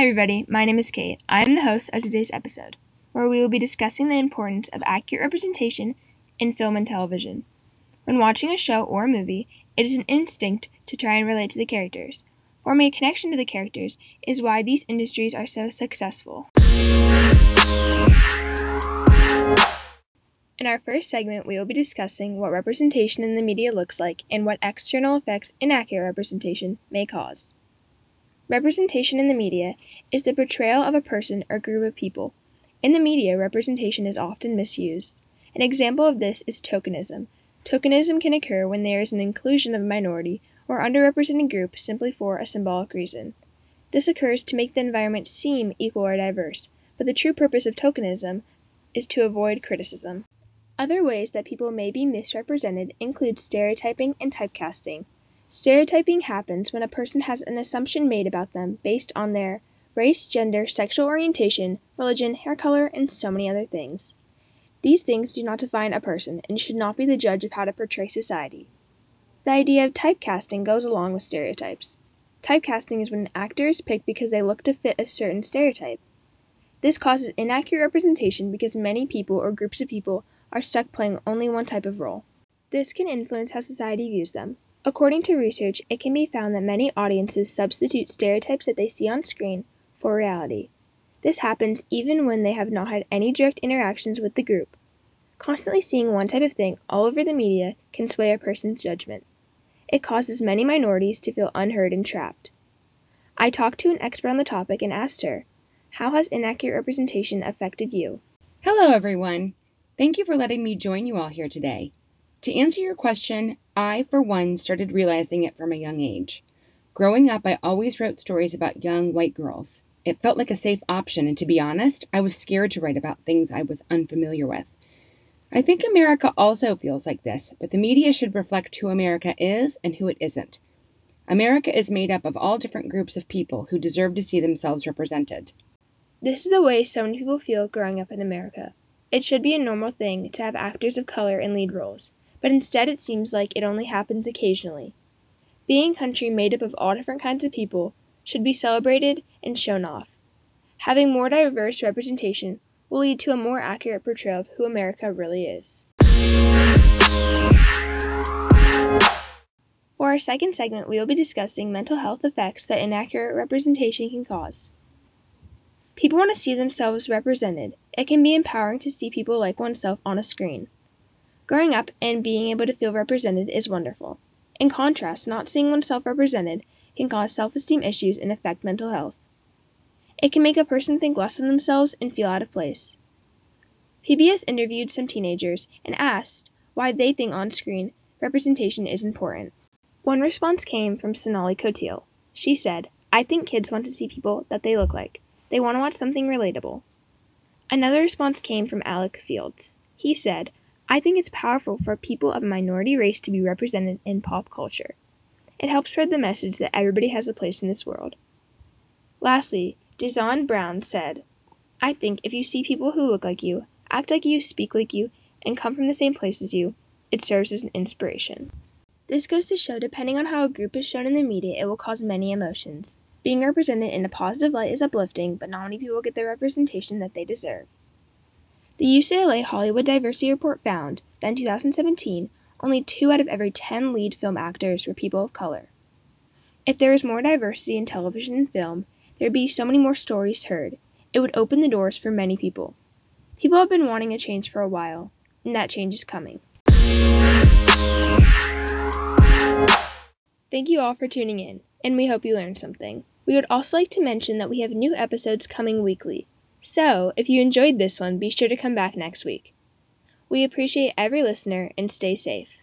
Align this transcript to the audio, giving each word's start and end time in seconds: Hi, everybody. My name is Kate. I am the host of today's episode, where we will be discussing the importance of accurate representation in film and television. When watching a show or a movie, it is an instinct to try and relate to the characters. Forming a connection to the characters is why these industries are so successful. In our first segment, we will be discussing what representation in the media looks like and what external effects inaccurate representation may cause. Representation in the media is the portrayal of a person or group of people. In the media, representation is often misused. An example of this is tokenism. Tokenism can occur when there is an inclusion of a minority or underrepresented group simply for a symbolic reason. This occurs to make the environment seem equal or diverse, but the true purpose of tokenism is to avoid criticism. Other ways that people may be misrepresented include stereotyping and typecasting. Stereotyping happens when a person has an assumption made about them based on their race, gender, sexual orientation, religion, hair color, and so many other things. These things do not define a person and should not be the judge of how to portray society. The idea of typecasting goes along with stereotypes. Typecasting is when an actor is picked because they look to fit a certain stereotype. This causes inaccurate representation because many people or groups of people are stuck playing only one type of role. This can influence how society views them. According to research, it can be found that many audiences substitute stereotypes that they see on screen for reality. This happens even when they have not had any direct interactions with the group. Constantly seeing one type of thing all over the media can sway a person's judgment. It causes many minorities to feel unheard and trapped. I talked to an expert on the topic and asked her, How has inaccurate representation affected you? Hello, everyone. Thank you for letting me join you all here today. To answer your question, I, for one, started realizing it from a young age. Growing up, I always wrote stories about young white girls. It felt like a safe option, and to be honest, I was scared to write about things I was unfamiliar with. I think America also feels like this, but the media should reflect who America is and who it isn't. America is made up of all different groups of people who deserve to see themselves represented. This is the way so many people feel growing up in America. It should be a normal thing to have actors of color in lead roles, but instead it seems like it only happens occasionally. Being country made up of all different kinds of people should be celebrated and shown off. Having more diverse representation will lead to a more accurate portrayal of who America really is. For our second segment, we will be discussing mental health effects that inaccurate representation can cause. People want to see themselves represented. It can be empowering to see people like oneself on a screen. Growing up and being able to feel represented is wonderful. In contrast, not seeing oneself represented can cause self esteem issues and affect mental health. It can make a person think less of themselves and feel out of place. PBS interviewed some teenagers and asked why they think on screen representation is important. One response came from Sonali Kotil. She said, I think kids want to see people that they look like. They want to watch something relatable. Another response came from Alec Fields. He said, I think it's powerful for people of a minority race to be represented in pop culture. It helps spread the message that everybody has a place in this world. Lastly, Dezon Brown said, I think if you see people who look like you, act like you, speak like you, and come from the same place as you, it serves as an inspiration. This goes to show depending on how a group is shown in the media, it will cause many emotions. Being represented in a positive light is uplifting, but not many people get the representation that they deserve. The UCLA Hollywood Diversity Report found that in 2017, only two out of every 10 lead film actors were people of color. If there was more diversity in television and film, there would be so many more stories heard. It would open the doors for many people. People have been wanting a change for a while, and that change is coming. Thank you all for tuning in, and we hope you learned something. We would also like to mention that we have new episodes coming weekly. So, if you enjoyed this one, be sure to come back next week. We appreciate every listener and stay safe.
Hi, 0.00 0.04
everybody. 0.04 0.46
My 0.48 0.64
name 0.64 0.78
is 0.78 0.90
Kate. 0.90 1.22
I 1.28 1.42
am 1.42 1.56
the 1.56 1.60
host 1.60 1.90
of 1.92 2.02
today's 2.02 2.30
episode, 2.32 2.78
where 3.12 3.28
we 3.28 3.38
will 3.38 3.50
be 3.50 3.58
discussing 3.58 4.08
the 4.08 4.18
importance 4.18 4.70
of 4.72 4.82
accurate 4.86 5.22
representation 5.22 5.94
in 6.38 6.54
film 6.54 6.74
and 6.74 6.86
television. 6.86 7.44
When 8.04 8.18
watching 8.18 8.50
a 8.50 8.56
show 8.56 8.82
or 8.82 9.04
a 9.04 9.08
movie, 9.08 9.46
it 9.76 9.84
is 9.84 9.98
an 9.98 10.06
instinct 10.08 10.70
to 10.86 10.96
try 10.96 11.16
and 11.16 11.26
relate 11.26 11.50
to 11.50 11.58
the 11.58 11.66
characters. 11.66 12.22
Forming 12.64 12.86
a 12.86 12.90
connection 12.90 13.30
to 13.30 13.36
the 13.36 13.44
characters 13.44 13.98
is 14.26 14.40
why 14.40 14.62
these 14.62 14.86
industries 14.88 15.34
are 15.34 15.46
so 15.46 15.68
successful. 15.68 16.48
In 20.58 20.66
our 20.66 20.78
first 20.78 21.10
segment, 21.10 21.46
we 21.46 21.58
will 21.58 21.66
be 21.66 21.74
discussing 21.74 22.38
what 22.38 22.52
representation 22.52 23.22
in 23.22 23.36
the 23.36 23.42
media 23.42 23.70
looks 23.70 24.00
like 24.00 24.22
and 24.30 24.46
what 24.46 24.58
external 24.62 25.18
effects 25.18 25.52
inaccurate 25.60 26.06
representation 26.06 26.78
may 26.90 27.04
cause. 27.04 27.52
Representation 28.50 29.20
in 29.20 29.28
the 29.28 29.34
media 29.34 29.74
is 30.10 30.24
the 30.24 30.34
portrayal 30.34 30.82
of 30.82 30.92
a 30.92 31.00
person 31.00 31.44
or 31.48 31.60
group 31.60 31.86
of 31.86 31.94
people. 31.94 32.34
In 32.82 32.90
the 32.90 32.98
media, 32.98 33.38
representation 33.38 34.08
is 34.08 34.18
often 34.18 34.56
misused. 34.56 35.14
An 35.54 35.62
example 35.62 36.04
of 36.04 36.18
this 36.18 36.42
is 36.48 36.60
tokenism. 36.60 37.28
Tokenism 37.64 38.20
can 38.20 38.34
occur 38.34 38.66
when 38.66 38.82
there 38.82 39.00
is 39.00 39.12
an 39.12 39.20
inclusion 39.20 39.72
of 39.72 39.82
a 39.82 39.84
minority 39.84 40.42
or 40.66 40.80
underrepresented 40.80 41.48
group 41.48 41.78
simply 41.78 42.10
for 42.10 42.38
a 42.38 42.46
symbolic 42.46 42.92
reason. 42.92 43.34
This 43.92 44.08
occurs 44.08 44.42
to 44.42 44.56
make 44.56 44.74
the 44.74 44.80
environment 44.80 45.28
seem 45.28 45.72
equal 45.78 46.04
or 46.04 46.16
diverse, 46.16 46.70
but 46.98 47.06
the 47.06 47.14
true 47.14 47.32
purpose 47.32 47.66
of 47.66 47.76
tokenism 47.76 48.42
is 48.94 49.06
to 49.08 49.24
avoid 49.24 49.62
criticism. 49.62 50.24
Other 50.76 51.04
ways 51.04 51.30
that 51.30 51.44
people 51.44 51.70
may 51.70 51.92
be 51.92 52.04
misrepresented 52.04 52.94
include 52.98 53.38
stereotyping 53.38 54.16
and 54.20 54.34
typecasting. 54.34 55.04
Stereotyping 55.52 56.20
happens 56.20 56.72
when 56.72 56.84
a 56.84 56.88
person 56.88 57.22
has 57.22 57.42
an 57.42 57.58
assumption 57.58 58.08
made 58.08 58.28
about 58.28 58.52
them 58.52 58.78
based 58.84 59.10
on 59.16 59.32
their 59.32 59.62
race, 59.96 60.24
gender, 60.24 60.64
sexual 60.64 61.06
orientation, 61.06 61.80
religion, 61.96 62.36
hair 62.36 62.54
color, 62.54 62.86
and 62.94 63.10
so 63.10 63.32
many 63.32 63.50
other 63.50 63.66
things. 63.66 64.14
These 64.82 65.02
things 65.02 65.34
do 65.34 65.42
not 65.42 65.58
define 65.58 65.92
a 65.92 66.00
person 66.00 66.40
and 66.48 66.60
should 66.60 66.76
not 66.76 66.96
be 66.96 67.04
the 67.04 67.16
judge 67.16 67.42
of 67.42 67.52
how 67.52 67.64
to 67.64 67.72
portray 67.72 68.06
society. 68.06 68.68
The 69.44 69.50
idea 69.50 69.84
of 69.84 69.92
typecasting 69.92 70.62
goes 70.62 70.84
along 70.84 71.14
with 71.14 71.24
stereotypes. 71.24 71.98
Typecasting 72.44 73.02
is 73.02 73.10
when 73.10 73.22
an 73.22 73.30
actor 73.34 73.66
is 73.66 73.80
picked 73.80 74.06
because 74.06 74.30
they 74.30 74.42
look 74.42 74.62
to 74.62 74.72
fit 74.72 74.94
a 75.00 75.04
certain 75.04 75.42
stereotype. 75.42 75.98
This 76.80 76.96
causes 76.96 77.34
inaccurate 77.36 77.82
representation 77.82 78.52
because 78.52 78.76
many 78.76 79.04
people 79.04 79.36
or 79.36 79.50
groups 79.50 79.80
of 79.80 79.88
people 79.88 80.24
are 80.52 80.62
stuck 80.62 80.92
playing 80.92 81.18
only 81.26 81.48
one 81.48 81.66
type 81.66 81.86
of 81.86 81.98
role. 81.98 82.24
This 82.70 82.92
can 82.92 83.08
influence 83.08 83.50
how 83.50 83.60
society 83.60 84.08
views 84.08 84.30
them. 84.30 84.56
According 84.84 85.22
to 85.24 85.36
research, 85.36 85.82
it 85.90 86.00
can 86.00 86.14
be 86.14 86.24
found 86.24 86.54
that 86.54 86.62
many 86.62 86.90
audiences 86.96 87.52
substitute 87.52 88.08
stereotypes 88.08 88.66
that 88.66 88.76
they 88.76 88.88
see 88.88 89.08
on 89.08 89.24
screen 89.24 89.64
for 89.98 90.14
reality. 90.14 90.70
This 91.22 91.38
happens 91.38 91.82
even 91.90 92.24
when 92.24 92.42
they 92.42 92.52
have 92.52 92.70
not 92.70 92.88
had 92.88 93.04
any 93.10 93.30
direct 93.30 93.58
interactions 93.58 94.20
with 94.20 94.36
the 94.36 94.42
group. 94.42 94.76
Constantly 95.38 95.82
seeing 95.82 96.12
one 96.12 96.28
type 96.28 96.42
of 96.42 96.54
thing 96.54 96.78
all 96.88 97.04
over 97.04 97.22
the 97.22 97.34
media 97.34 97.74
can 97.92 98.06
sway 98.06 98.32
a 98.32 98.38
person's 98.38 98.82
judgment. 98.82 99.26
It 99.88 100.02
causes 100.02 100.40
many 100.40 100.64
minorities 100.64 101.20
to 101.20 101.32
feel 101.32 101.50
unheard 101.54 101.92
and 101.92 102.06
trapped. 102.06 102.50
I 103.36 103.50
talked 103.50 103.80
to 103.80 103.90
an 103.90 104.00
expert 104.00 104.28
on 104.28 104.36
the 104.38 104.44
topic 104.44 104.80
and 104.80 104.92
asked 104.92 105.22
her, 105.22 105.44
How 105.92 106.12
has 106.12 106.28
inaccurate 106.28 106.76
representation 106.76 107.42
affected 107.42 107.92
you? 107.92 108.20
Hello, 108.60 108.92
everyone. 108.92 109.54
Thank 109.98 110.16
you 110.16 110.24
for 110.24 110.36
letting 110.36 110.62
me 110.62 110.74
join 110.74 111.06
you 111.06 111.16
all 111.16 111.28
here 111.28 111.48
today. 111.48 111.92
To 112.42 112.54
answer 112.54 112.80
your 112.80 112.94
question, 112.94 113.58
I, 113.80 114.04
for 114.10 114.20
one, 114.20 114.58
started 114.58 114.92
realizing 114.92 115.42
it 115.42 115.56
from 115.56 115.72
a 115.72 115.76
young 115.76 116.00
age. 116.00 116.44
Growing 116.92 117.30
up, 117.30 117.46
I 117.46 117.58
always 117.62 117.98
wrote 117.98 118.20
stories 118.20 118.52
about 118.52 118.84
young 118.84 119.14
white 119.14 119.32
girls. 119.32 119.82
It 120.04 120.20
felt 120.20 120.36
like 120.36 120.50
a 120.50 120.54
safe 120.54 120.80
option, 120.86 121.26
and 121.26 121.38
to 121.38 121.46
be 121.46 121.58
honest, 121.58 122.04
I 122.12 122.20
was 122.20 122.36
scared 122.36 122.70
to 122.72 122.80
write 122.82 122.98
about 122.98 123.24
things 123.24 123.50
I 123.50 123.62
was 123.62 123.82
unfamiliar 123.90 124.46
with. 124.46 124.70
I 125.50 125.62
think 125.62 125.82
America 125.82 126.34
also 126.36 126.76
feels 126.76 127.06
like 127.06 127.22
this, 127.22 127.54
but 127.58 127.70
the 127.70 127.78
media 127.78 128.12
should 128.12 128.34
reflect 128.34 128.76
who 128.76 128.88
America 128.88 129.34
is 129.38 129.78
and 129.82 129.94
who 129.94 130.08
it 130.08 130.18
isn't. 130.20 130.58
America 131.26 131.74
is 131.74 131.90
made 131.90 132.10
up 132.10 132.26
of 132.26 132.36
all 132.36 132.58
different 132.58 132.90
groups 132.90 133.16
of 133.16 133.28
people 133.28 133.68
who 133.70 133.78
deserve 133.78 134.14
to 134.16 134.22
see 134.22 134.40
themselves 134.40 134.86
represented. 134.86 135.54
This 136.20 136.44
is 136.44 136.52
the 136.52 136.60
way 136.60 136.84
so 136.84 137.04
many 137.04 137.20
people 137.20 137.38
feel 137.38 137.66
growing 137.66 137.98
up 137.98 138.12
in 138.12 138.20
America. 138.20 138.74
It 139.10 139.24
should 139.24 139.42
be 139.42 139.54
a 139.54 139.58
normal 139.58 139.90
thing 139.90 140.30
to 140.32 140.42
have 140.42 140.54
actors 140.54 140.98
of 140.98 141.06
color 141.06 141.40
in 141.40 141.54
lead 141.54 141.72
roles, 141.72 142.12
but 142.40 142.50
instead 142.50 142.88
it 142.88 143.00
seems 143.00 143.32
like 143.32 143.52
it 143.56 143.62
only 143.62 143.84
happens 143.84 144.26
occasionally. 144.26 144.94
Being 145.66 145.94
country 145.94 146.30
made 146.30 146.54
up 146.54 146.62
of 146.62 146.74
all 146.78 146.94
different 146.94 147.22
kinds 147.22 147.44
of 147.44 147.52
people 147.52 147.94
should 148.24 148.42
be 148.42 148.52
celebrated 148.52 149.22
and 149.42 149.58
shown 149.58 149.84
off. 149.84 150.10
Having 150.78 151.12
more 151.12 151.28
diverse 151.28 151.82
representation 151.82 152.60
will 152.88 153.00
lead 153.00 153.20
to 153.20 153.30
a 153.30 153.36
more 153.36 153.60
accurate 153.60 154.04
portrayal 154.04 154.40
of 154.40 154.48
who 154.56 154.64
America 154.64 155.12
really 155.12 155.44
is. 155.44 155.84
For 159.92 160.08
our 160.08 160.18
second 160.18 160.54
segment, 160.54 160.88
we 160.88 160.98
will 160.98 161.06
be 161.06 161.14
discussing 161.14 161.70
mental 161.70 161.98
health 161.98 162.24
effects 162.24 162.64
that 162.66 162.80
inaccurate 162.80 163.34
representation 163.34 164.08
can 164.08 164.24
cause. 164.24 164.72
People 165.94 166.18
want 166.18 166.34
to 166.34 166.40
see 166.40 166.54
themselves 166.54 167.10
represented. 167.10 167.76
It 167.92 168.06
can 168.06 168.22
be 168.22 168.34
empowering 168.34 168.78
to 168.78 168.90
see 168.90 169.10
people 169.10 169.38
like 169.38 169.60
oneself 169.60 169.98
on 170.06 170.18
a 170.18 170.22
screen. 170.22 170.68
Growing 171.50 171.74
up 171.74 171.90
and 172.00 172.22
being 172.22 172.48
able 172.48 172.64
to 172.64 172.72
feel 172.72 172.92
represented 172.92 173.48
is 173.48 173.68
wonderful. 173.68 174.20
In 174.60 174.70
contrast, 174.70 175.26
not 175.26 175.48
seeing 175.48 175.72
oneself 175.72 176.06
represented 176.06 176.62
can 176.96 177.08
cause 177.08 177.34
self 177.34 177.56
esteem 177.56 177.82
issues 177.82 178.16
and 178.16 178.30
affect 178.30 178.62
mental 178.62 178.90
health. 178.90 179.16
It 180.22 180.30
can 180.30 180.44
make 180.44 180.56
a 180.56 180.64
person 180.64 181.00
think 181.00 181.16
less 181.16 181.40
of 181.40 181.46
themselves 181.46 181.96
and 182.00 182.14
feel 182.14 182.28
out 182.28 182.40
of 182.40 182.52
place. 182.52 182.96
PBS 184.08 184.44
interviewed 184.46 184.92
some 184.92 185.08
teenagers 185.08 185.66
and 185.84 186.00
asked 186.00 186.52
why 186.74 186.92
they 186.92 187.12
think 187.12 187.34
on 187.34 187.50
screen 187.50 187.90
representation 188.20 188.86
is 188.86 189.02
important. 189.02 189.52
One 190.04 190.20
response 190.20 190.64
came 190.64 190.96
from 190.96 191.16
Sonali 191.16 191.56
Kotil. 191.56 192.04
She 192.32 192.54
said, 192.54 192.90
I 193.12 193.24
think 193.24 193.48
kids 193.48 193.72
want 193.72 193.84
to 193.86 193.92
see 193.92 194.06
people 194.06 194.46
that 194.50 194.62
they 194.62 194.76
look 194.76 194.94
like. 194.94 195.20
They 195.50 195.58
want 195.58 195.74
to 195.74 195.80
watch 195.80 195.94
something 195.94 196.28
relatable. 196.28 196.82
Another 197.72 198.02
response 198.02 198.40
came 198.40 198.68
from 198.68 198.82
Alec 198.84 199.20
Fields. 199.26 199.76
He 199.96 200.14
said, 200.14 200.52
I 200.92 200.98
think 200.98 201.16
it's 201.16 201.28
powerful 201.28 201.78
for 201.78 201.96
people 201.96 202.32
of 202.32 202.42
a 202.42 202.46
minority 202.46 202.96
race 202.96 203.20
to 203.20 203.30
be 203.30 203.40
represented 203.40 204.00
in 204.04 204.22
pop 204.22 204.50
culture. 204.50 204.96
It 205.60 205.70
helps 205.70 205.92
spread 205.92 206.10
the 206.10 206.18
message 206.18 206.58
that 206.58 206.74
everybody 206.74 207.10
has 207.10 207.28
a 207.28 207.32
place 207.32 207.62
in 207.62 207.68
this 207.68 207.86
world. 207.86 208.16
Lastly, 209.20 209.76
Dezon 209.98 210.46
Brown 210.46 210.82
said, 210.82 211.22
I 211.80 211.92
think 211.92 212.18
if 212.24 212.32
you 212.32 212.42
see 212.42 212.64
people 212.64 212.92
who 212.92 213.08
look 213.08 213.24
like 213.24 213.40
you, 213.40 213.66
act 213.88 214.10
like 214.10 214.24
you, 214.24 214.40
speak 214.40 214.74
like 214.74 214.92
you, 214.92 215.12
and 215.46 215.56
come 215.56 215.76
from 215.76 215.86
the 215.86 215.94
same 215.94 216.12
place 216.12 216.42
as 216.42 216.52
you, 216.52 216.74
it 217.12 217.22
serves 217.22 217.52
as 217.52 217.62
an 217.62 217.70
inspiration. 217.72 218.50
This 219.06 219.28
goes 219.28 219.44
to 219.46 219.56
show 219.56 219.78
depending 219.78 220.18
on 220.18 220.26
how 220.26 220.44
a 220.44 220.48
group 220.48 220.74
is 220.74 220.86
shown 220.86 221.06
in 221.06 221.14
the 221.14 221.22
media, 221.22 221.60
it 221.60 221.66
will 221.66 221.76
cause 221.76 222.02
many 222.02 222.32
emotions. 222.32 222.98
Being 223.22 223.44
represented 223.44 223.92
in 223.92 224.04
a 224.04 224.08
positive 224.08 224.52
light 224.52 224.72
is 224.72 224.82
uplifting, 224.82 225.36
but 225.36 225.50
not 225.50 225.62
many 225.62 225.78
people 225.78 226.02
get 226.02 226.16
the 226.16 226.24
representation 226.24 226.98
that 226.98 227.14
they 227.14 227.24
deserve. 227.24 227.66
The 228.80 228.86
UCLA 228.86 229.44
Hollywood 229.44 229.84
Diversity 229.84 230.30
Report 230.30 230.58
found 230.58 231.02
that 231.20 231.28
in 231.28 231.36
2017, 231.36 232.30
only 232.60 232.82
two 232.82 233.12
out 233.12 233.20
of 233.20 233.28
every 233.28 233.50
10 233.50 233.92
lead 233.92 234.14
film 234.14 234.38
actors 234.38 234.86
were 234.86 234.94
people 234.94 235.22
of 235.22 235.34
color. 235.34 235.68
If 236.64 236.78
there 236.78 236.92
was 236.92 237.04
more 237.04 237.20
diversity 237.20 237.76
in 237.76 237.84
television 237.84 238.34
and 238.34 238.50
film, 238.50 238.86
there 239.18 239.26
would 239.26 239.34
be 239.34 239.48
so 239.48 239.66
many 239.66 239.76
more 239.76 239.94
stories 239.94 240.44
heard. 240.44 240.78
It 241.12 241.20
would 241.20 241.36
open 241.36 241.60
the 241.60 241.68
doors 241.68 241.98
for 241.98 242.10
many 242.10 242.38
people. 242.38 242.74
People 243.36 243.58
have 243.58 243.68
been 243.68 243.84
wanting 243.84 244.14
a 244.14 244.18
change 244.18 244.50
for 244.50 244.62
a 244.62 244.68
while, 244.68 245.12
and 245.44 245.54
that 245.54 245.68
change 245.68 245.92
is 245.92 246.02
coming. 246.02 246.40
Thank 250.50 250.70
you 250.70 250.80
all 250.80 250.94
for 250.94 251.06
tuning 251.06 251.38
in, 251.38 251.60
and 251.84 251.98
we 251.98 252.06
hope 252.06 252.24
you 252.24 252.34
learned 252.34 252.56
something. 252.56 253.04
We 253.26 253.34
would 253.34 253.46
also 253.50 253.76
like 253.76 253.90
to 253.90 254.02
mention 254.02 254.38
that 254.38 254.48
we 254.48 254.60
have 254.60 254.70
new 254.70 254.94
episodes 254.94 255.46
coming 255.46 255.82
weekly. 255.82 256.26
So, 256.60 257.12
if 257.16 257.28
you 257.28 257.40
enjoyed 257.40 257.78
this 257.78 257.98
one, 257.98 258.18
be 258.18 258.30
sure 258.30 258.48
to 258.48 258.56
come 258.56 258.74
back 258.74 258.96
next 258.96 259.24
week. 259.24 259.54
We 260.28 260.44
appreciate 260.44 260.94
every 260.96 261.22
listener 261.22 261.72
and 261.76 261.90
stay 261.90 262.14
safe. 262.14 262.59